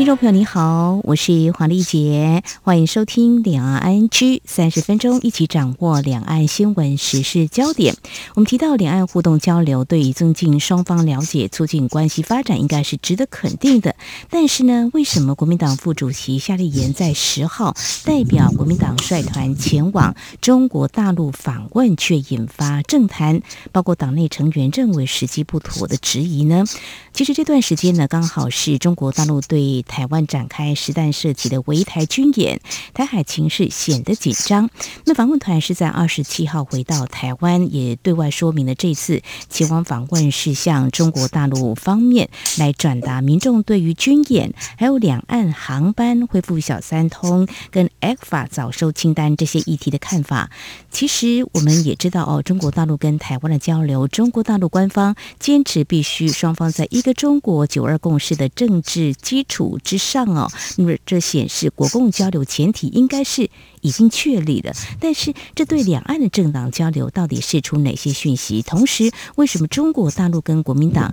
[0.00, 7.94] 听众朋友，你好，我是黄丽杰，欢迎收听两岸 ING 三十分钟，一起掌握两岸新闻时事焦点。
[8.34, 13.94] 我们提到两岸互动交流，对于增进双方了解、促进关系发展，应该是值得肯定的。
[14.30, 26.64] 但是呢，为什么国民党副主席夏立言在十号代表国民党率团前往中国大陆访问，却引发政坛，包括党内成员认为时机不妥的质疑呢？
[27.12, 32.60] 其实这段时间呢，刚好是中国大陆对台湾展开实弹射击的围台军演，
[32.94, 34.70] 台海情势显得紧张。
[35.04, 50.50] 那访问团是在二十七号回到台湾，也对外说明了这次前往访问是向中国大陆方面来转达民众对于军演，还有两岸航班恢复小三通跟 ECFA 早收清单这些议题的看法。
[50.92, 63.48] 其实我们也知道哦，中国大陆跟台湾的交流，中国大陆官方坚持必须双方在一个中国、九二共识的政治基础之上哦，那么这显示国共交流前提应该是
[63.80, 64.72] 已经确立了。
[64.98, 68.62] 但是这对两岸的政党交流到底释出哪些讯息？
[68.62, 71.12] 同时，为什么中国大陆跟国民党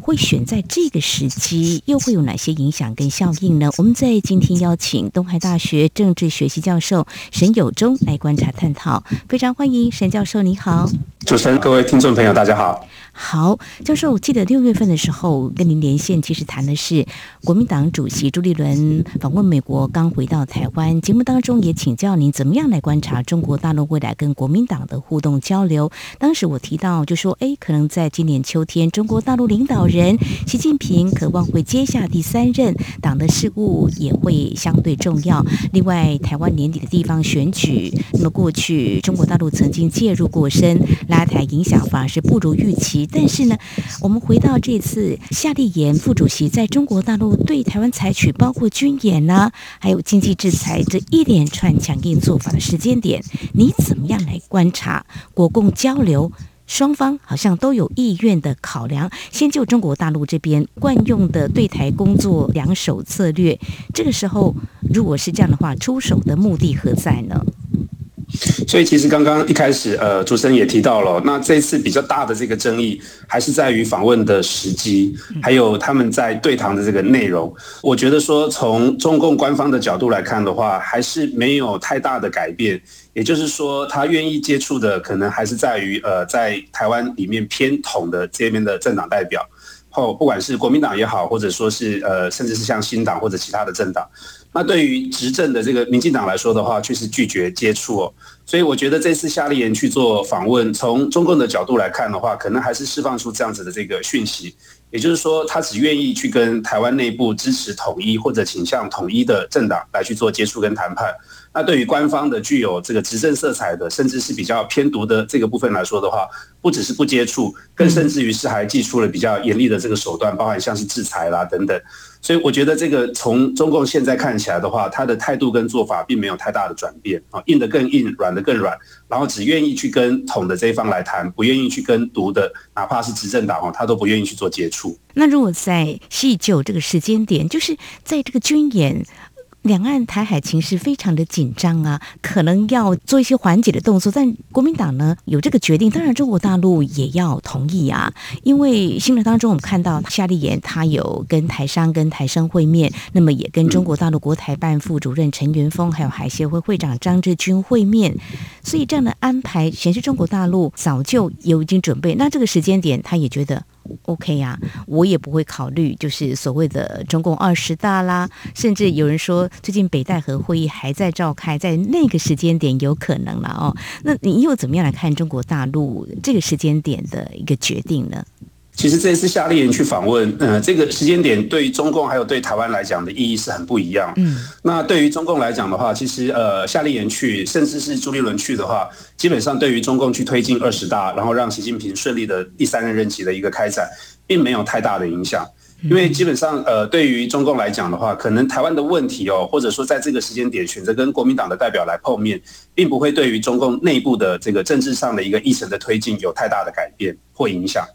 [0.00, 1.82] 会选在这个时机？
[1.86, 3.70] 又会有哪些影响跟效应呢？
[3.78, 9.02] 我们在今天邀请东海大学政治学系教授沈友忠来观察探讨。
[9.28, 10.88] 非常欢迎沈教授，你好。
[11.24, 12.86] 主持人，各位听众朋友，大家好。
[13.18, 17.06] 好，教授，我记得六月份的时候跟您连线，其实谈的是
[17.44, 21.00] 国民党主席朱立伦访问美国，刚回到台湾。
[21.00, 25.90] 节目当中也请教您怎么样来观察中国大陆未来跟国民党的互动交流。
[26.18, 35.44] 当时我提到就说，哎，可能在今年秋天，中国大陆领导人习近平渴望会接下第三任，党的事务也会相对重要。
[35.72, 40.78] 另外，台湾年底的地方选举，那么过去中国大陆曾经介入过深，
[41.08, 43.08] 拉台影响反而是不如预期。
[43.10, 43.56] 但是呢，
[44.02, 53.22] 我们回到这次夏立言副主席在中国大陆对台湾采取包括军演呐，还有经济制裁这一连串强应做法的时间点，
[53.54, 56.30] 你怎么样来观察国共交流？
[56.66, 59.08] 双方好像都有意愿的考量。
[59.30, 63.56] 先就中国大陆这边惯用的对台工作两手策略，
[63.94, 64.52] 这个时候
[64.92, 67.40] 如果是这样的话，出手的目的何在呢？
[68.66, 77.54] 所以其实刚刚一开始，呃，主持人也提到了，那这次比较大的这个争议，还是在于访问的时机，还有他们在对谈的这个内容。
[77.82, 82.80] 我觉得说，从中共官方的角度来看的话，还是没有太大的改变。
[83.12, 89.40] 也就是说，他愿意接触的，可能还是在于，呃，在台湾里面偏统的这边的政党代表，
[89.88, 94.06] 后不管是国民党也好，或者说是呃，甚至是像新党或者其他的政党。
[94.56, 98.14] 那对于执政的这个民进党来说的话，却是拒绝接触哦，
[98.46, 104.56] 所以我觉得这次夏立言去做访问，从中共的角度来看的话，可能还是释放出这样子的这个讯息，
[104.90, 111.14] 也就是说，他只愿意去跟台湾内部支持统一或者倾向统一的政党来去做接触跟谈判。
[111.56, 116.28] 那对于官方的具有这个执政色彩的，甚至是比较偏独的这个部分来说的话，
[116.60, 121.80] 不只是不接触，更甚至于是还祭出了比较严厉的这个手段，包含像是制裁啦等等。
[122.20, 128.76] 所以我觉得这个从中共现在看起来的话，他的态度跟做法并没有太大的转变啊，硬的更硬，软的更软，
[129.08, 134.98] 然后只愿意去跟统的这一方来谈，不愿意去跟独的，哪怕是执政党哦，他都不愿意去做接触。
[135.14, 137.74] 那如果在细究这个时间点，就是
[138.04, 139.02] 在这个军演。
[139.66, 148.12] 两岸台海情势非常的紧张啊，可能要做一些缓解的动作，但国民党呢有这个决定，当然中国大陆也要同意啊。
[148.44, 158.16] 因为新闻当中我们看到夏立言他有跟台商跟台生会面，那么也跟中国大陆国台办副主任陈元峰还有海协会会长张志军会面，
[158.62, 163.64] 所以这样的安排显示中国大陆早就有已经准备，那这个时间点他也觉得。
[164.02, 173.76] OK 呀、啊，我也不会考虑，就是所谓的中共二十大啦，甚至有人说最近北戴河会议还在召开，在那个时间点有可能了哦。
[174.02, 178.24] 那你又怎么样来看中国大陆这个时间点的一个决定呢？
[178.76, 184.12] 其实这一次夏立言去访问，呃，这个时间点对于中共还有对台湾来讲的意义是很不一样。
[184.16, 188.86] 嗯，那对于中共来讲的话，其实呃，夏立言去，甚至是朱立伦去的话，
[189.16, 193.88] 基本上对于中共去推进二十大，然后让习近平顺利的第三任任期的一个开展，
[194.26, 195.46] 并没有太大的影响。
[195.82, 202.40] 因为基本上呃，对于中共来讲的话，可能台湾的问题哦，或者说在这个时间点选择跟国民党的代表来碰面，
[202.74, 207.86] 并不会对于中共内部的这个政治上的一个议程的推进有太大的改变或影响。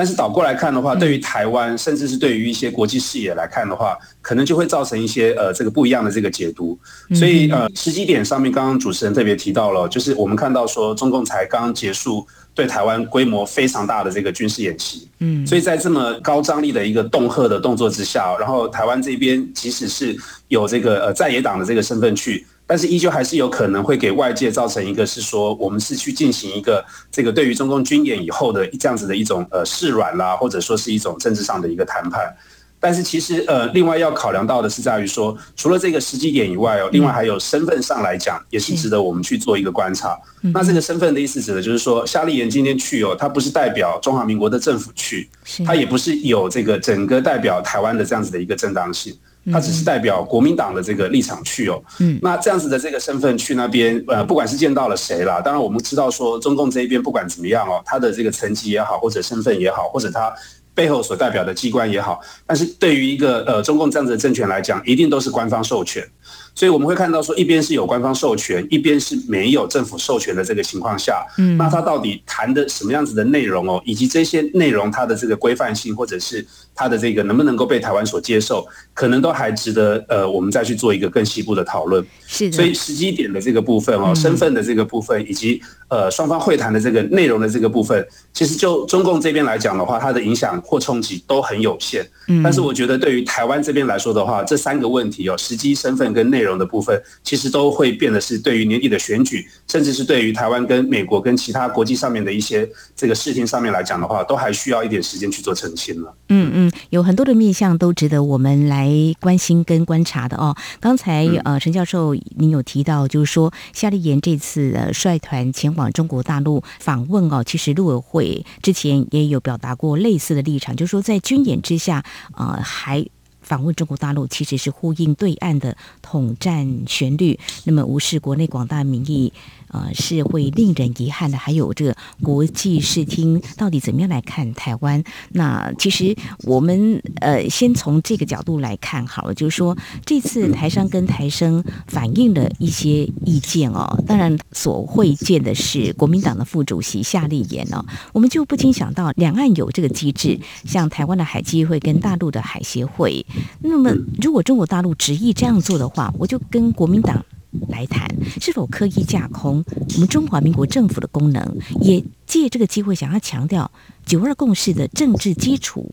[0.00, 6.78] 但是倒过来看的话，对于台湾，甚至是对于一些国际视野来看的话，可能就会造成一些呃这个不一样的这个解读。
[7.14, 20.16] 所以呃时机点上面，刚刚主持人特别提到了，就是我们看到说中共才刚刚结束对台湾规模非常大的这个军事演习，嗯，所以在这么高张力的一个恫吓的动作之下，然后台湾这边即使是
[20.48, 22.46] 有这个呃在野党的这个身份去。
[22.70, 32.32] 但是依旧还是有可能会给外界造成一个是说，我们是去进行一个这个对于中共军演以后的这样子的一种呃示软啦，或者说是一种政治上的一个谈判。
[32.78, 40.16] 但是其实呃，另外要考量到的是在于说，除了这个时机点以外哦，另外还有身份上来讲，也是值得我们去做一个观察。
[40.54, 45.28] 那这个身份的意思指的就是说，夏立言今天去哦，他不是代表中华民国的政府去，
[45.66, 49.12] 他也不是有这个整个代表台湾的这样子的一个正当性。
[49.52, 60.32] 他只是代表国民党的这个立场去哦，嗯，那这样子的这个身份去那边，呃，不管是见到了谁啦，当然我们知道说中共这一边不管怎么样哦，他的这个层级也好，或者身份也好，或者他
[60.74, 66.06] 背后所代表的机关也好，但是对于一个呃中共这样子的政权来讲，一定都是官方授权。
[66.52, 76.44] 所以我们会看到说，一边是有官方授权，一边是没有政府授权的这个情况下，嗯，那他到底谈的什么样子的内容哦，以及这些内容它的这个规范性，或者是
[76.80, 82.02] 它的这个能不能够被台湾所接受，可能都还值得呃我们再去做一个更细部的讨论。
[82.26, 82.52] 是的。
[82.56, 92.04] 所以时机点的这个部分哦，身份的这个部分，以及呃双方会谈的这个内容的这个部分，其实就中共这边来讲的话，它的影响或冲击都很有限。
[92.26, 92.42] 嗯。
[92.42, 102.66] 但是我觉得对于台湾这边来说的话，这三个问题哦，时机、身份跟内内容的部分，其实都会变得是对于年底的选举，甚至是对于台湾跟美国跟其他国际上面的一些
[102.96, 106.14] 这个事情上面来讲的话，都还需要一点时间去做澄清了。
[106.30, 108.90] 嗯嗯，有很多的面向都值得我们来
[109.20, 110.56] 关心跟观察的哦。
[110.80, 122.04] 刚才呃，陈教授您有提到，就是说夏立言这次呃率团前往中国大陆访问哦，其实陆委会之前也有表达过类似的立场，就是说在军演之下，
[122.36, 123.04] 呃还。
[123.42, 129.32] 访问中国大陆其实是呼应对岸的统战旋律，那么无视国内广大民意。
[129.70, 131.38] 呃，是会令人遗憾的。
[131.38, 135.02] 还有这个国际视听到底怎么样来看台湾？
[135.30, 136.14] 那其实
[136.44, 144.02] 我们呃，先从这个角度来看好了，就是说这次台商跟台生反映了一些意见哦。
[144.06, 147.84] 当然，所会见的是国民党的副主席夏立言哦。
[148.12, 153.24] 我们就不禁想到，两岸有这个机制，像台湾的海基会跟大陆的海协会。
[153.60, 153.90] 那么，
[154.20, 157.24] 如果中国大陆执意这样做的话，我就跟国民党。
[157.68, 158.08] 来谈
[158.40, 159.64] 是否刻意架空
[159.94, 163.70] 我们中华民国政府的功能，也借这个机会想要强调
[164.06, 165.92] 九二共识的政治基础。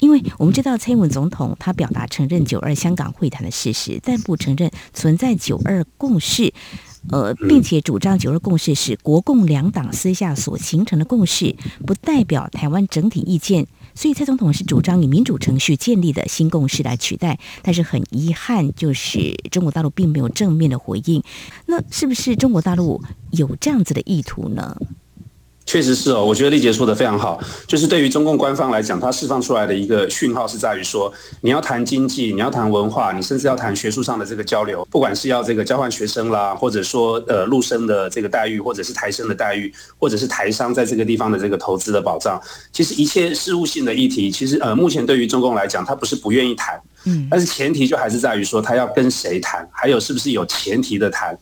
[0.00, 6.52] 因为我们知道蔡英文总统他表达承认九二香港会谈的事实，但不承认存在九二共识，
[7.10, 11.56] 呃，并且主张九二共识是国共两党私下所形成的共识，
[11.86, 13.66] 不代表台湾整体意见。
[13.96, 21.22] 所以蔡总统是主张以民主程序建立的新共识来取代，但是很遗憾，就是中国大陆并没有正面的回应。
[21.64, 23.02] 那是不是中国大陆
[23.32, 24.76] 有这样子的意图呢？
[25.66, 27.40] 确实是哦，我觉得丽姐说的非常好。
[27.66, 42.40] 就是对于中共官方来讲，它释放出来的一个讯号是在于说，你要谈经济，你要谈文化，你甚至要谈学术上的这个交流，不管是要这个交换学生啦，或者说呃陆生的这个待遇，或者是台生的待遇，或者是台商在这个地方的这个投资的保障，
[42.72, 51.36] 其实一切事务性的议题，其实呃目前对于中共来讲，它不是不愿意谈，嗯，但是前提就还是在于说，他要跟谁谈，还有是不是有前提的谈。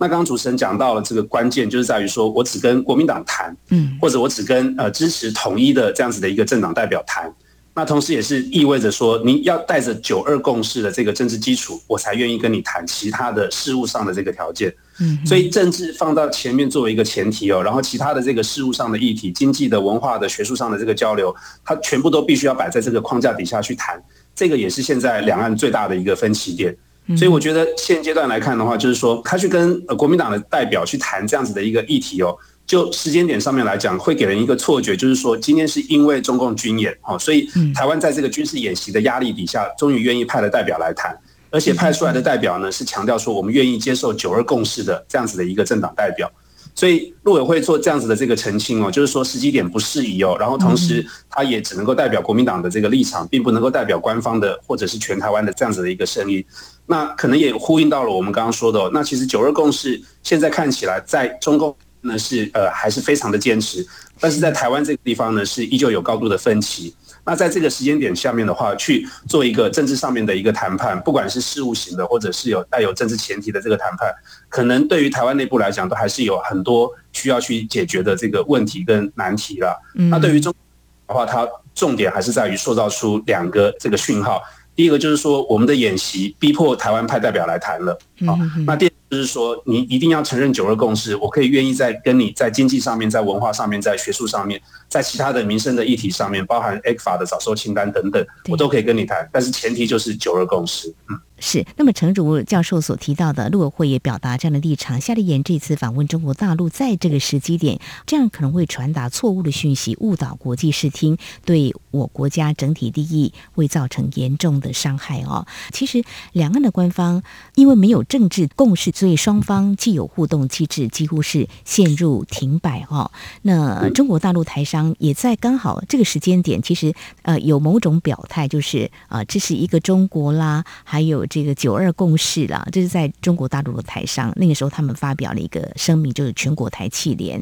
[0.00, 7.30] 那刚刚主持人讲到了这个关键，就是在于说我只跟国民党谈，嗯，或者我只跟呃支持统一的这样子的一个政党代表谈。
[7.72, 14.74] 那同时也是意味着说，你要带着九二共识的这个政治基础，我才愿意跟你谈其他的事务上的这个条件。
[15.00, 24.02] 嗯，所以政治放到前面作为一个前提哦，然后其他的这个事务上的议题、经济的、文化的、学术上的这个交流，它全部都必须要摆在这个框架底下去谈。
[24.34, 26.74] 这个也是现在两岸最大的一个分歧点。
[27.16, 41.18] 所以我觉得现阶段来看的话，就是说他去跟呃国民党的代表去谈这样子的一个议题哦，就时间点上面来讲，会给人一个错觉，就是说今天是因为中共军演哦，所以台湾在这个军事演习的压力底下，终于愿意派了代表来谈，
[41.50, 46.30] 而且派出来的代表呢是强调说我们愿意接受九二共识的这样子的一个政党代表。
[46.72, 56.42] 所以陆委会做这样子的这个澄清哦，就是说时机点不适宜哦，然后同时他也只能够代表国民党的这个立场，并不能够代表官方的或者是全台湾的这样子的一个声音。
[56.90, 63.86] 那可能也呼应到了我们刚刚说的哦，那其实九二共识现在看起来在中共呢是呃还是非常的坚持，
[64.18, 66.92] 但是在台湾这个地方呢是依旧有高度的分歧。
[67.24, 74.12] 那在这个时间点下面的话，去做一个政治上面的一个谈判，不管是事务型的，或者是有带有政治前提的这个谈判，
[74.48, 79.80] 可能对于台湾内部来讲，都还是有很多需要去解决的这个问题跟难题了。
[79.94, 80.52] 那对于中
[81.06, 84.42] 的话，它重点还是在于塑造出两个这个讯号。
[84.76, 101.18] 第一个就是说，我们的演习逼迫台湾派代表来谈了，好，那第就是说，你一定要承认九二共识，我可以愿意在跟你在经济上面、在文化上面、在学术上面、在其他的民生的议题上面，包含 ECFA 的早收清单等等，我都可以跟你谈，但是前提就是九二共识，嗯。
[101.42, 105.00] 是，那么诚如教授所提到的，陆委会也表达这样的立场。
[105.00, 115.46] 夏立言这次访问中国大陆，在这个时机点，这样可能会传达错误的讯息，误导国际视听，对我国家整体利益会造成严重的伤害哦。
[115.72, 117.22] 其实，两岸的官方
[117.54, 123.10] 因为没有政治共识，所以双方既有互动机制，几乎是陷入停摆哦。
[123.40, 126.92] 那中国大陆台商也在刚好这个时间点，其实
[127.22, 131.24] 呃有某种表态，就是啊、呃，这是一个中国啦，还有。
[131.30, 137.40] 这个九二共识啦，这是在中国大陆的台商，那个时候他们发表了一个声明，就是全国台企联，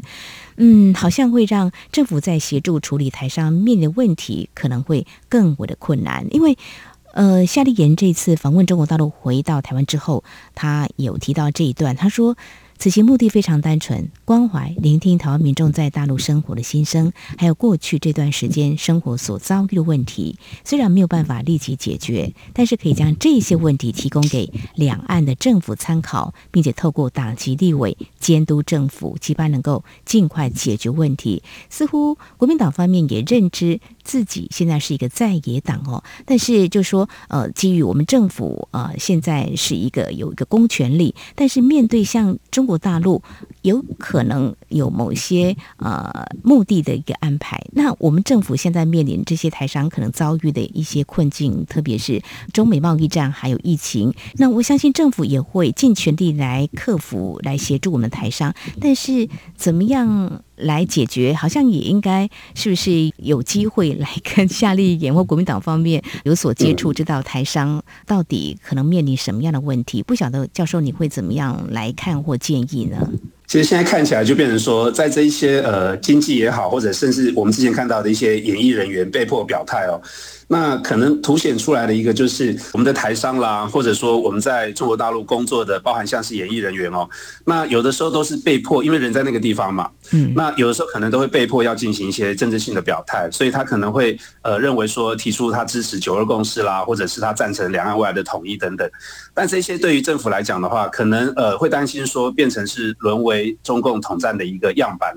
[0.59, 6.59] 嗯，好像会让政府在协助处理台商面临的问题，可能会更为的困难，因为
[7.19, 10.23] 呃，夏立言这次访问中国大陆回到台湾之后，
[10.55, 12.37] 他有提到这一段，他说。
[12.81, 20.39] 此行目的非常单纯，关怀、聆听台湾民众在大陆生活的心声，还有过去这段时间生活所遭遇的问题。
[20.65, 31.43] 虽然没有办法立即解决，但是可以将这些问题提供给两岸的政府参考，并且透过党籍立委监督政府，期盼能够尽快解决问题。
[31.71, 43.23] 似乎国民党方面也认知自己现在是一个在野党哦，但是就说呃，基于我们政府呃现在是一个有一个公权力，但是面对像中国大陆
[43.63, 47.63] 有可能有某些呃目的的一个安排。
[47.73, 52.23] 那我们政府现在面临这些台商可能遭遇的一些困境，特别是
[52.53, 54.15] 中美贸易战还有疫情。
[54.35, 58.55] 那我相信政府也会尽全力来克服、来协助我们台商。
[58.81, 61.33] 但是怎么样来解决？
[61.35, 70.03] 好像也应该是不是有机会来跟夏立言或国民党方面有所接触，知道台商到底可能面临什么样的问题？
[70.03, 73.11] 不晓得教授你会怎么样来看或建议呢？
[73.47, 79.99] 其实现在看起来就变成说，在这一些呃经济也好，或者甚至我们之前看到的一些演艺人员被迫表态哦。
[80.51, 87.07] 那可能凸显出来的一个就是我们的台商啦，或者说我们在中国大陆工作的，包含像是演艺人员哦，
[87.45, 98.91] 那有的时候都是被迫，因为人在那个地方嘛，嗯，那有的时候可能都会被迫要进行一些政治性的表态，所以他可能会呃认为说提出他支持九二共识啦，或者是他赞成两岸未来的统一等等，
[99.35, 105.15] 但这些对于政府来讲的话，可能呃会担心说变成是沦为中共统战的一个样板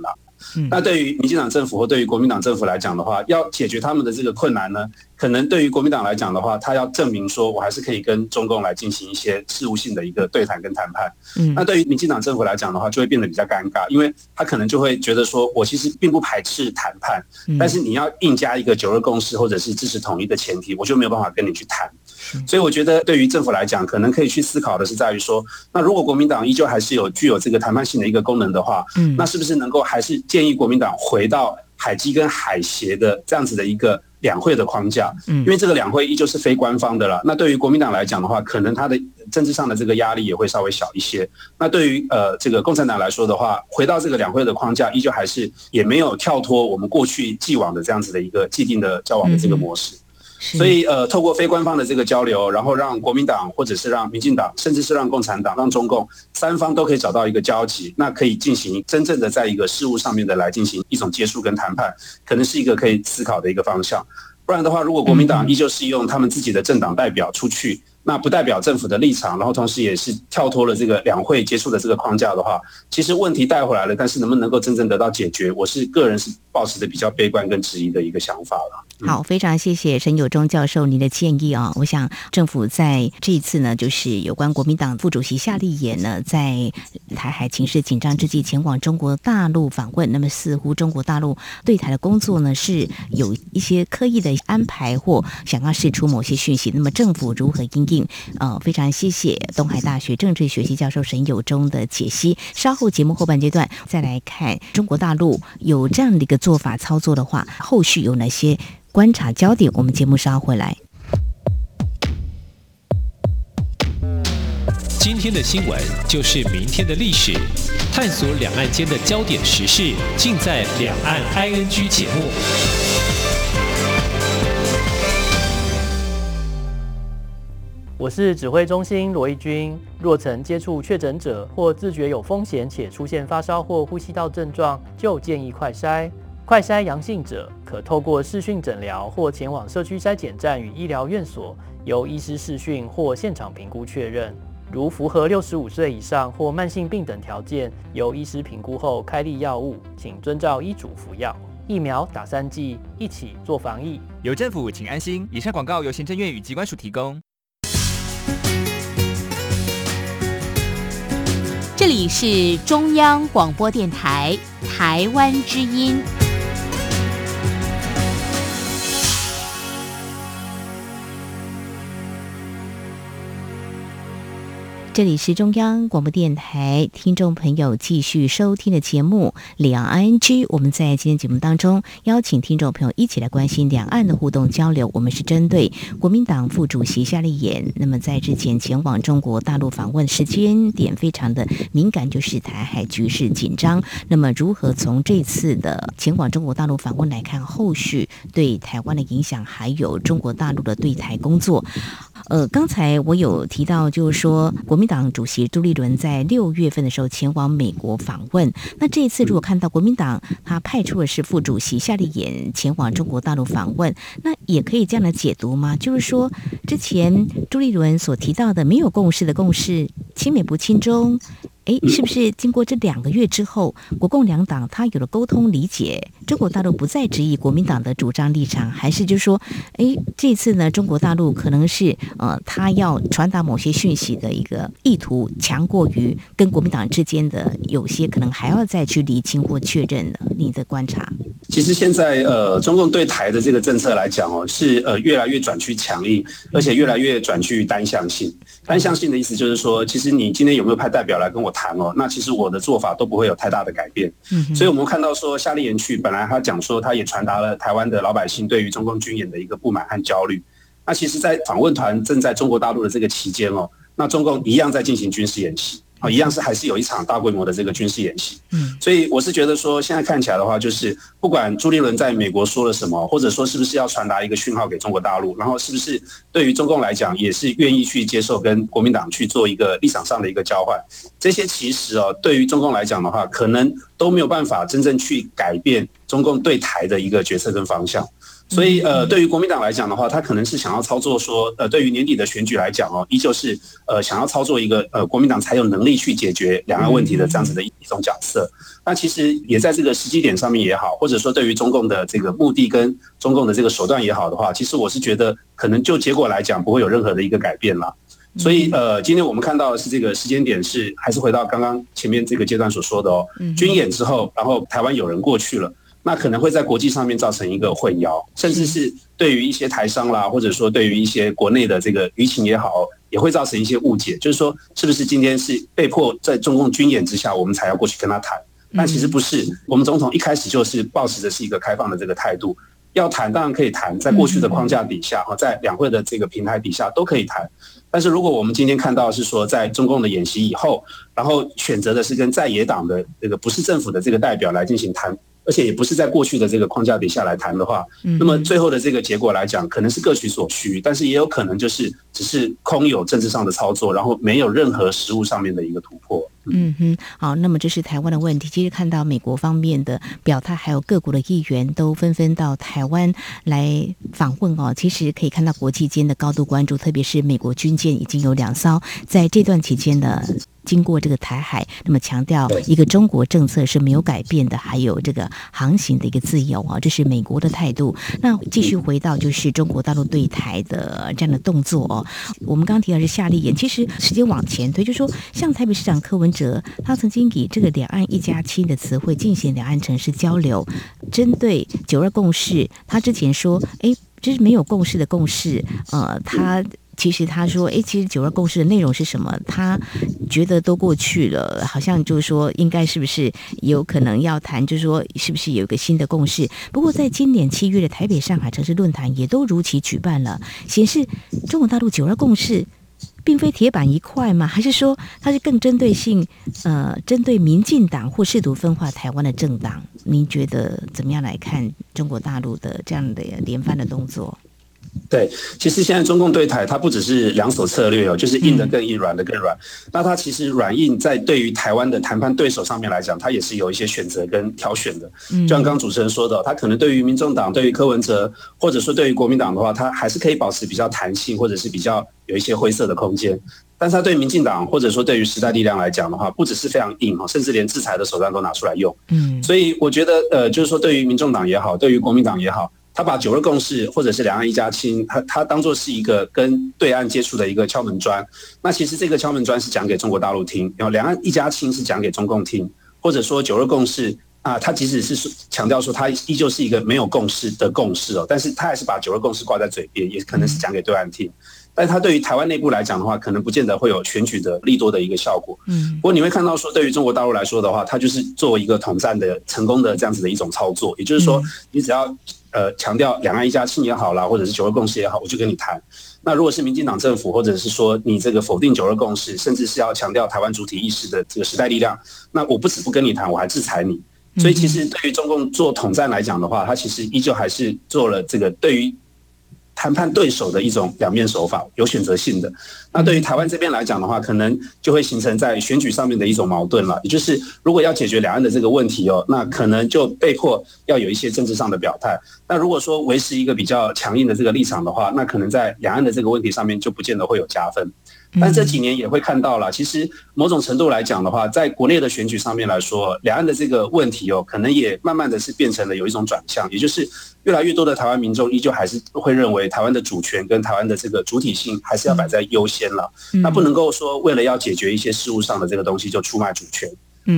[0.56, 0.68] 了。
[0.70, 11.12] 那对于民进党政府或对于国民党政府来讲的话，要解决他们的这个困难呢，可能对于国民党来讲的话，他要证明说我还是可以跟中共来进行一些事务性的一个对谈跟谈判。
[11.38, 17.24] 嗯，那对于民进党政府来讲的话，就会变得比较尴尬，因为他可能就会觉得说我其实并不排斥谈判，
[17.60, 21.90] 但是你要硬加一个九二共识或者是支持统一的前提，我就没有办法跟你去谈。
[22.48, 35.12] 所以我觉得，对于政府来讲，可能可以去思考的是在于说，那如果国民党依旧还是有具有这个谈判性的一个功能的话，嗯，那是不是能够还是建议国民党回到海基跟海协的这样子的一个两会的框架？
[35.28, 37.22] 嗯，因为这个两会依旧是非官方的了。
[37.24, 39.00] 那对于国民党来讲的话，可能他的
[39.32, 41.28] 政治上的这个压力也会稍微小一些。
[41.58, 49.96] 那对于呃这个共产党来说的话，回到这个两会的框架，依旧还是也没有跳脱我们过去既往的这样子的一个既定的交往的这个模式。
[50.42, 61.94] 所以，呃，透过非官方的这个交流，然后让国民党，或者是让民进党，甚至是让共产党、让中共三方都可以找到一个交集，那可以进行真正的在一个事务上面的来进行一种接触跟谈判，
[62.26, 64.04] 可能是一个可以思考的一个方向。
[64.44, 78.84] 不然的话，如果国民党依旧是用他们自己的政党代表出去，那不代表政府的立场，然后同时也是跳脱了这个两会接触的这个框架的话，其实问题带回来了，但是能不能够真正得到解决，我是个人是抱持的比较悲观跟质疑的一个想法了。
[79.04, 81.72] 好，非常谢谢陈友忠教授您的建议啊！
[81.76, 86.72] 我想政府在这一次呢，就是有关国民党副主席夏立言呢，在
[87.16, 96.72] 台海情势紧张之际前往中国大陆访问，那么似乎中国大陆对台的工作呢，是有一些刻意的安排或想要释出某些讯息。
[96.74, 98.08] 那么政府如何应应？
[98.40, 102.38] 呃，非常谢谢东海大学政治学系教授沈友忠的解析。
[102.54, 108.58] 稍后节目后半阶段再来看中国大陆有这样的一个做法操作的话，后续有哪些？
[108.92, 110.76] 观察焦点，我们节目稍后回来。
[115.00, 115.80] 今天的新闻
[116.10, 117.32] 就是明天的历史，
[117.94, 122.24] 探索两岸间的焦点时事，尽在《两岸 ING》节目。
[127.98, 129.80] 我是指挥中心罗一军。
[130.00, 136.12] 若曾接触确诊者或自觉有风险且出现发烧或呼吸道症状，就建议快筛。
[136.44, 144.36] 快筛阳性者，可透过视讯诊疗或前往社区筛检站与医疗院所，由医师视讯或现场评估确认。
[144.70, 151.34] 如符合六十五岁以上或慢性病等条件，由医师评估后开立药物，请遵照医嘱服药。
[151.66, 154.02] 疫苗打三剂，一起做防疫。
[154.22, 155.26] 有政府，请安心。
[155.32, 157.22] 以上广告由行政院与机关署提供。
[161.78, 164.38] 这里是中央广播电台
[164.78, 166.02] 台湾之音。
[174.94, 180.20] 这里是中央广播电台，听众朋友继续收听的节目《两岸 ING》。
[180.50, 184.92] 我们在今天节目当中邀请听众朋友一起来关心两岸的互动交流。
[184.94, 193.82] 我们是针对国民党副主席夏立言，那么在之前前往中国大陆访问时间点非常的敏感，就是台海局势紧张。
[194.10, 201.64] 那么如何从这次的前往中国大陆访问来看，后续对台湾的影响，还有中国大陆的对台工作？
[202.28, 208.52] 呃，刚才我有提到，就是说国民党主席朱立伦在六月份的时候前往美国访问。
[208.80, 215.76] 那这一次如果看到国民党他派出的是副主席夏立言前往中国大陆访问，那也可以这样的解读吗？
[215.76, 216.32] 就是说
[216.68, 221.20] 之前朱立伦所提到的没有共识的共识，亲美不亲中。
[221.66, 229.40] 哎，是不是经过这两个月之后，国共两党他有了沟通理解，中国大陆不再质疑国民党的主张立场，还是就是说，
[229.74, 240.20] 哎，这次呢，中国大陆可能是呃，他要传达某些讯息的一个意图，强过于跟国民党之间的有些可能还要再去厘清或确认的。
[240.36, 241.08] 你的观察？
[241.50, 248.34] 其实现在呃，中共对台的这个政策来讲哦，是呃越来越转趋强硬，而且越来越转趋单向性。
[248.66, 251.92] 单向性的意思就是说，其实你今天有没有派代表来跟我谈哦？
[251.96, 254.12] 那其实我的做法都不会有太大的改变。
[254.32, 260.42] 嗯，所以我们看到说夏立言去，本来他讲说他也传达了台湾的老百姓对于中共军演的一个不满和焦虑。
[260.86, 265.82] 那其实，在访问团正在中国大陆的这个期间哦，那中共一样在进行军事演习。
[266.02, 280.78] 啊，一样是还是有一场大规模的这个军事演习，嗯，所以我是觉得说，现在看起来的话，就是不管朱立伦在美国说了什么，或者说是不是要传达一个讯号给中国大陆，然后是不是对于中共来讲也是愿意去接受跟国民党去做一个立场上的一个交换，
[281.20, 288.04] 这些其实哦，对于中共来讲的话，可能都没有办法真正去改变中共对台的一个决策跟方向。
[288.52, 298.52] 所以，呃，对于国民党来讲的话，他可能是想要操作说，呃，对于年底的选举来讲哦，依旧是呃想要操作一个呃国民党才有能力去解决两岸问题的这样子的一种角色。
[298.86, 307.96] 那其实也在这个时机点上面也好，或者说对于中共的这个目的跟中共的这个手段也好的话，其实我是觉得可能就结果来讲不会有任何的一个改变了。
[308.38, 315.74] 所以，呃，今天我们看到的是这个时间点是还是回到刚刚前面这个阶段所说的哦，军演之后，然后台湾有人过去了。
[316.04, 324.18] 那可能会在国际上面造成一个混淆，甚至是对于一些台商啦，或者说对于一些国内的这个舆情也好，也会造成一些误解。
[324.18, 328.38] 就是说，是不是今天是被迫在中共军演之下，我们才要过去跟他谈？
[328.74, 332.56] 但其实不是，我们总统一开始就是抱持的是一个开放的这个态度，
[332.94, 337.48] 要谈当然可以谈，在过去的框架底下哈，在两会的这个平台底下都可以谈。
[337.92, 340.84] 但是如果我们今天看到是说，在中共的演习以后，
[341.14, 345.16] 然后选择的是跟在野党的这个不是政府的这个代表来进行谈。
[345.44, 347.84] 而且也不是在过去的这个框架底下来谈的话，
[348.20, 356.31] 那么最后的这个结果来讲，可能是各取所需，但是也有可能就是只是空有政治上的操作，然后没有任何实物上面的一个突破。
[356.46, 358.50] 嗯哼，好，那么这是台湾的问题。
[358.50, 364.74] 其实看到美国方面的表态，还有各国的议员都纷纷到台湾来访问哦。
[364.76, 370.24] 其实可以看到国际间的高度关注，特别是美国军舰已经有两艘在这段期间的。
[370.64, 377.96] 经过这个台海，那么强调一个中国政策是没有改变的，还有这个航行的一个自由啊，这是美国的态度。
[378.22, 382.06] 那继续回到就是中国大陆对台的这样的动作哦，
[382.46, 390.66] 我们刚刚提到是夏立言，其实时间往前推，就是说像台北市长柯文哲，他曾经以这个“两岸一家亲”的词汇进行两岸城市交流，
[391.12, 396.64] 针对九二共识，他之前说，哎，这是没有共识的共识，呃，他。
[396.98, 399.36] 其实他说，哎，其实九二共识的内容是什么？
[399.48, 399.80] 他
[400.30, 406.48] 觉得都过去了，好像就是说，应该是不是有可能要谈，就是说，是不是有一个新的共识？
[406.72, 411.08] 不过，在今年七月的台北、上海城市论坛也都如期举办了，显示
[411.48, 412.68] 中国大陆九二共识
[413.24, 414.46] 并非铁板一块吗？
[414.48, 416.26] 还是说它是更针对性？
[416.64, 419.82] 呃，针对民进党或试图分化台湾的政党？
[420.04, 424.38] 您觉得怎么样来看中国大陆的这样的连番的动作？
[425.10, 429.56] 对，其实现在中共对台，它不只是两手策略哦，就是硬的更硬，软的更软。
[429.92, 435.10] 那它其实软硬在对于台湾的谈判对手上面来讲，它也是有一些选择跟挑选的。
[435.30, 443.40] 就像刚刚主持人说的，它可能对于民众党、对于柯文哲，或者说对于国民党的话，它还是可以保持比较弹性，或者是比较有一些灰色的空间。
[443.78, 448.96] 但是它对民进党，或者说对于时代力量来讲的话，不只是非常硬哦，甚至连制裁的手段都拿出来用。
[449.10, 452.72] 嗯，所以我觉得，呃，就是说对于民众党也好，对于国民党也好。
[452.94, 458.26] 他把九二共识或者是两岸一家亲，他他当做是一个跟对岸接触的一个敲门砖。
[458.62, 471.32] 那其实这个敲门砖是讲给中国大陆听，然后两岸一家亲是讲给中共听，或者说九二共识啊，他即使是强调说他依旧是一个没有共识的共识哦，但是他还是把九二共识挂在嘴边，也可能是讲给对岸听。
[471.74, 475.58] 但是他对于台湾内部来讲的话，可能不见得会有选举的利多的一个效果。
[475.68, 482.16] 嗯，不过你会看到说，对于中国大陆来说的话，它就是作为一个统战的成功的这样子的一种操作，也就是说，你只要。
[482.54, 485.82] 呃，强调两岸一家亲也好啦，或者是九二共识也好，我就跟你谈。
[486.22, 491.98] 那如果是民进党政府，或者是说你这个否定九二共识，甚至是要强调台湾主体意识的这个时代力量，
[492.34, 494.02] 那我不止不跟你谈，我还制裁你。
[494.36, 498.94] 所以其实对于中共做统战来讲的话，它其实依旧还是做了这个对于。
[499.74, 502.52] 谈判对手的一种两面手法，有选择性的。
[502.92, 507.00] 那对于台湾这边来讲的话，可能就会形成在选举上面的一种矛盾了。
[507.04, 512.20] 也就是，如果要解决两岸的这个问题哦，那可能就被迫要有一些政治上的表态。
[512.48, 517.92] 那如果说维持一个比较强硬的这个立场的话，那可能在两岸的这个问题上面就不见得会有加分。
[518.40, 527.08] 但这几年也会看到了，其实某种程度来讲的话，在国内的选举上面来说，两岸的这个问题哦，可能也慢慢的是变成了有一种转向，也就是
[527.44, 533.12] 越来越多的台湾民众依旧还是会认为台湾的主权跟台湾的这个主体性还是要摆在优先了，
[533.44, 536.90] 那不能够说为了要解决一些事务上的这个东西就出卖主权。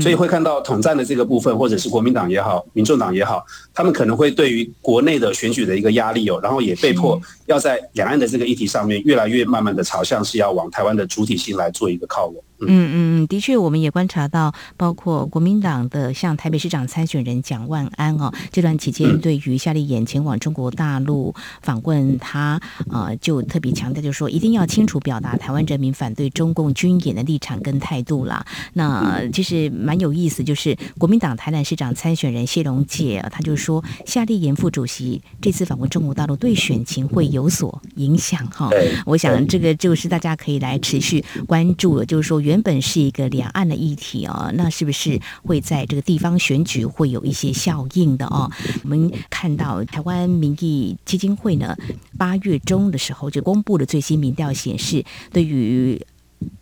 [0.02, 12.44] 所以会看到统战的这个部分，或者是国民党也好，民众党也好，他们可能会对于国内的选举的一个压力哦，然后也被迫要在两岸的这个议题上面，越来越慢慢的朝向是要往台湾的主体性来做一个靠拢。
[12.68, 28.46] 嗯嗯嗯，的确，我们也观察到，包括国民党的像台北市长参选人蒋万安哦，这段期间对于夏立言前往中国大陆访问他，呃，就特别强调，就是说一定要清楚表达台湾人民反对中共军演的立场跟态度啦。
[28.74, 38.70] 那其实蛮有意思，就是国民党台南市长参选人谢龙介，他就说夏立言副主席这次访问中国大陆对选情会有所影响哈。
[39.06, 42.53] 我想这个就是大家可以来持续关注了，就是说原。
[42.54, 48.48] 原本是一个两岸的议题哦，那是不是会在这个地方选举会有一些效应的哦？
[48.84, 51.76] 我们看到台湾民意基金会呢，
[52.16, 56.00] 八月中的时候就公布了最新民调显示，对于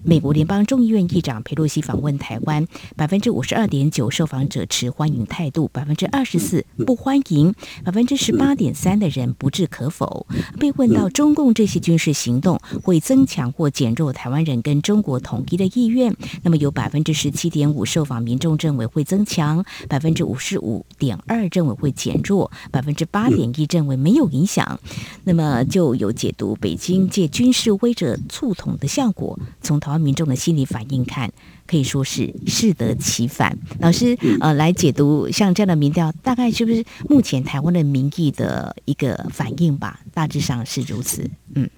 [0.03, 10.25] 美国联邦众议院议长佩洛西访问台湾，百分之五十二点九受访者持欢迎态度，百分之二十四不欢迎，百分之十八点三的人不置可否。
[10.59, 24.79] 被问到中共这些军事行动会增强或减弱台湾人跟中国统一的意愿，那么有百分之十七点五受访民众认为会增强，百分之五十五点二认为会减弱，百分之八点一认为没有影响。
[25.23, 29.39] 那么就有解读北京借军事威慑促统的效果。
[29.61, 31.31] 从台湾民众的心理反应看，
[31.65, 33.57] 可以说是适得其反。
[33.79, 39.99] 老师，呃，来解读像这样的民调，大概是不是目前台湾的民意的一个反应吧？
[40.13, 41.69] 大致上是如此，嗯。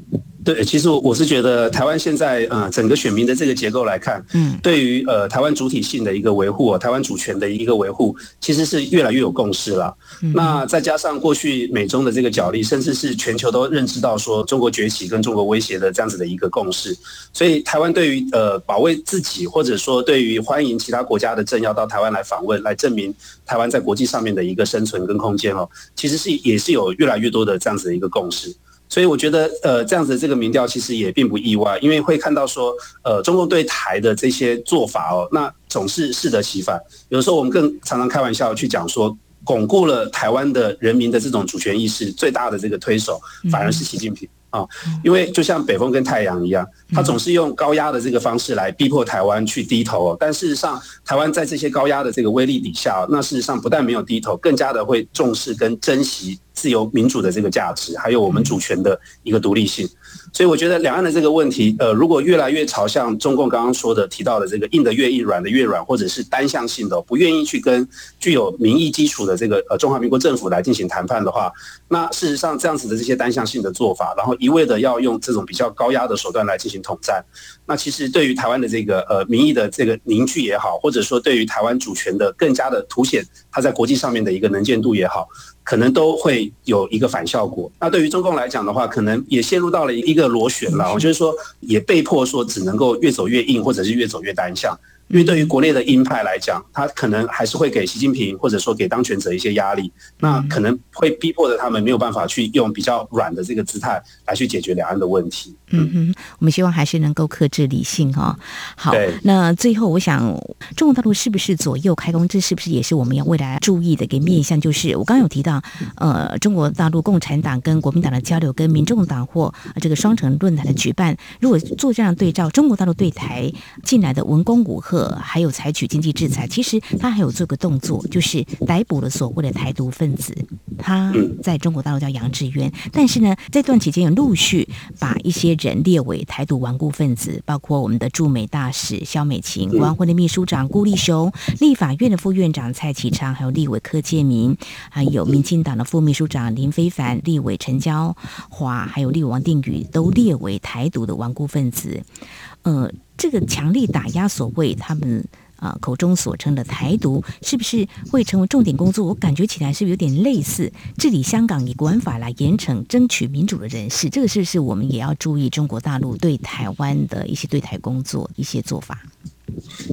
[0.44, 9.96] 对，其实我我是觉得台湾现在呃整个选民的这个结构来看，嗯，对于呃台湾主体性的一个维护，台湾主权的一个维护，其实是越来越有共识了。
[10.22, 16.98] 嗯、那再加上过去美中的这个角力，甚至是全球都认知到说中国崛起跟中国威胁的这样子的一个共识，
[17.32, 23.14] 所以台湾对于呃保卫自己，或者说对于欢迎其他国家的政要到台湾来访问，来证明
[23.46, 28.54] 台湾在国际上面的一个生存跟空间哦，其实是也是有越来越多的这样子的一个共识。
[28.94, 36.80] 所以我觉得，呃，这样子的这个民调其实也并不意外，因为会看到说，呃，中共对台的这些做法哦，那总是适得其反。
[37.10, 43.20] 有时候我们更常常开玩笑去讲说，巩固了台湾的人民的这种主权意识，最大的这个推手
[43.52, 44.30] 反而是习近平。
[44.52, 44.64] 啊，
[45.04, 50.16] 因为就像北风跟太阳一样，他总是用高压的这个方式来逼迫台湾去低头。
[50.20, 59.90] 但事实上，台湾在这些高压的这个威力底下，那事实上不但没有低头，更加的会重视跟珍惜自由民主的这个价值，还有我们主权的一个独立性。
[60.32, 67.88] 所以我觉得两岸的这个问题，呃，如果越来越朝向中共刚刚说的提到的这个硬的越硬，软的越软，或者是单向性的，不愿意去跟
[68.20, 71.52] 具有民意基础的这个呃中华民国政府来进行谈判的话，
[71.88, 77.24] 那事实上这样子的这些单向性的做法，然后一味的要用这种比较高压的手段来进行统战，
[77.68, 85.28] 那其实对于台湾的这个呃民意的这个凝聚也好，或者说对于台湾主权的更加的凸显它在国际上面的一个能见度也好，
[85.64, 87.72] 可能都会有一个反效果。
[87.80, 90.94] 那对于中共来讲的话，可能也陷入到了一个螺旋了。
[90.94, 94.78] 我就是说，也被迫说只能够越走越硬，或者是越走越单向。
[95.10, 105.54] 因为对于国内的鹰派来讲，他可能还是会给习近平或者说给当权者一些压力，那可能会逼迫着他们没有办法去用比较软的这个姿态来去解决两岸的问题。
[105.74, 108.38] 嗯哼，我们希望还是能够克制理性哈。
[108.76, 110.22] 好，那最后我想，
[110.76, 112.28] 中国大陆是不是左右开工？
[112.28, 114.60] 这是不是也是我们要未来注意的一个面向？
[114.60, 115.62] 就是我刚刚有提到，
[115.96, 123.52] 呃，中国大陆共产党跟国民党的交流，跟民众党或这个双城论坛的举办，如果做这样对照，中国大陆对台
[123.84, 124.94] 进来的文攻武赫。
[125.22, 130.36] 还有采取经济制裁，其实他还有做个动作，就是逮捕了所谓的台独分子，
[130.78, 134.68] 他在中国大陆叫杨志渊，但是呢，这段期间有陆续
[135.00, 144.58] 把一些人列为台独顽固分子，包括我们的驻美大使肖美琴、国安会的秘书长顾立雄、立法院的副院长蔡启昌，还有立委柯建明，
[144.90, 148.16] 还有民进党的副秘书长林非凡、立委陈娇
[148.50, 152.04] 华，还有立委王定宇，都列为台独的顽固分子。
[152.64, 155.26] 呃，这个强力打压所谓他们
[155.64, 159.06] 啊、口中所称的台独，是不是会成为重点工作？
[159.06, 164.10] 我感觉起来是不是有点类似治理香港以国安法来严惩争取民主的人士？
[164.10, 169.02] 这个是不是我们也要注意中国大陆对台湾的一些对台工作一些做法？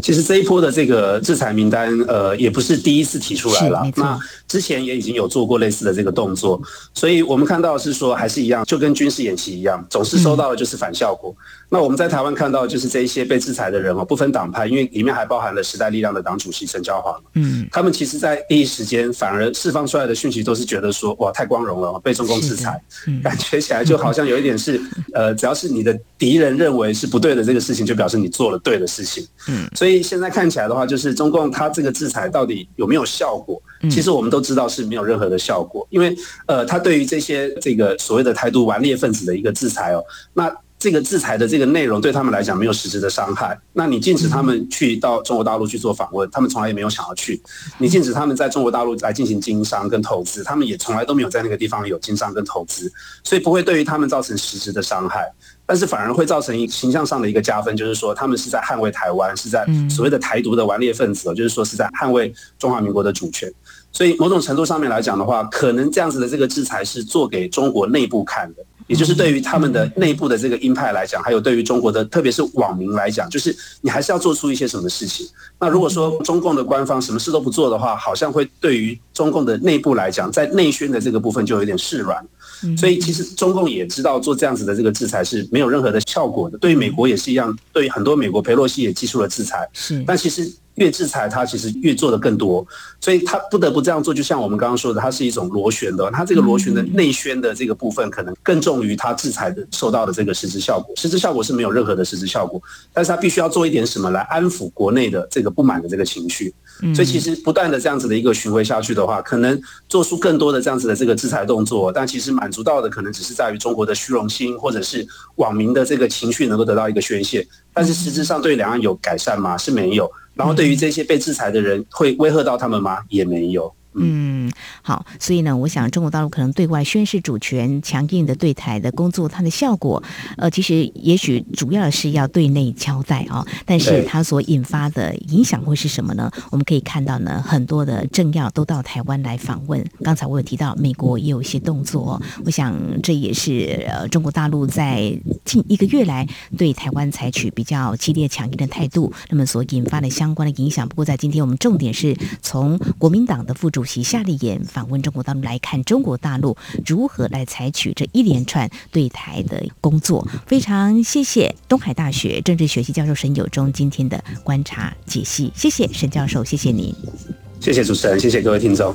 [0.02, 3.82] 其实这一波的这个制裁名单，呃，也不是第一次提出来了。
[3.96, 4.18] 那
[4.48, 6.60] 之前也已经有做过类似的这个动作，
[6.94, 11.34] 所以我们看到是说还是一样，就跟军事演习一样，总是收到的就是反效果。
[11.38, 17.16] 嗯、那我们在台湾看到就是这一些被制裁的人哦，不分党派，因为里面还包含了时代力量的党主席陈椒华。
[17.34, 24.80] 嗯，他们其实，在第一时间反而释放出来的讯息都是觉得说，哇，太光荣了，被中共制裁，嗯、感觉起来就好像有一点是，
[25.14, 29.24] 呃，只要是你的敌人认为是不对的这个事情，就表示你做了对的事情。
[29.50, 33.60] 嗯，所以现在看起来的话，就是中共他这个制裁到底有没有效果？
[33.90, 43.58] 其实我们都知道是没有任何的效果，因为呃，他对于这些这个所谓的台独顽劣分子的一个制裁哦，那这个制裁的这个内容对他们来讲没有实质的伤害。
[43.74, 47.38] 那你禁止他们去到中国大陆去做访问，他们从来也没有想要去；
[47.78, 52.90] 你禁止他们在中国大陆来进行经商跟投资，他们也从来都没有在那个地方有经商跟投资，
[53.24, 55.30] 所以不会对于他们造成实质的伤害。
[55.70, 63.48] 但是反而会造成一形象上的一个加分，就是说他们是在捍卫台湾，是在所谓的台独的顽劣分子，就是说是在捍卫中华民国的主权。
[63.92, 75.24] 所以某种程度上面来讲的话，可能这样子的这个制裁是做给中国内部看的，也就是对于他们的内部的这个鹰派来讲，还有对于中国的特别是网民来讲，就是你还是要做出一些什么事情。
[75.60, 82.26] 那如果说中共的官方什么事都不做的话，好像会对于中共的内部来讲，在内宣的这个部分就有点示软。
[82.76, 89.68] 所以其实中共也知道做这样子的这个制裁是没有任何的效果的，对于美国也是一样，对于很多美国佩洛西也提出了制裁。
[89.72, 92.66] 是，但其实越制裁他其实越做的更多，
[93.00, 94.12] 所以他不得不这样做。
[94.14, 100.94] 就像我们刚刚说的，它是一种螺旋的，它这个螺旋的内宣的这个部分可能更重于它制裁的受到的这个实质效果。
[100.96, 102.60] 实质效果是没有任何的实质效果，
[102.94, 106.52] 但是他必须要做一点什么来安抚国内的这个不满的这个情绪。
[106.94, 119.58] 所以其实不断的这样子的一个循环下去的话，可能做出更多的这样子的这个制裁动作，但其实满足到的可能只是在于中国的虚荣心，或者是网民的这个情绪能够得到一个宣泄，但是实质上对两岸有改善吗？
[119.58, 120.10] 是没有。
[120.34, 123.02] 然后对于这些被制裁的人，会威吓到他们吗？
[123.08, 123.74] 也没有。
[123.94, 124.48] 嗯，
[124.82, 130.00] 好，所以呢，我想中国大陆可能对外宣示主权、强硬的对台的工作，它的效果，
[130.36, 136.30] 呃，其实也许主要是要对内交代啊、哦，但是它所引发的影响会是什么呢？
[136.52, 139.84] 我们可以看到呢，很多的政要都到台湾来访问。
[140.04, 142.72] 刚才我有提到，美国也有一些动作，我想
[143.02, 145.12] 这也是呃中国大陆在
[145.44, 146.24] 近一个月来
[146.56, 150.88] 对台湾采取比较激烈、强硬的态度，那么所引发的相关的影响。
[150.88, 153.79] 不过在今天我们重点是从国民党的副主。
[153.80, 160.28] 主席夏立言访问中国大陆，来看中国大陆如何来采取这一连串对台的工作。
[160.46, 166.94] 非常谢谢东海大学政治学系教授沈友忠今天的观察解析，谢谢沈教授，谢谢您，
[167.58, 168.94] 谢谢主持人，谢谢各位听众。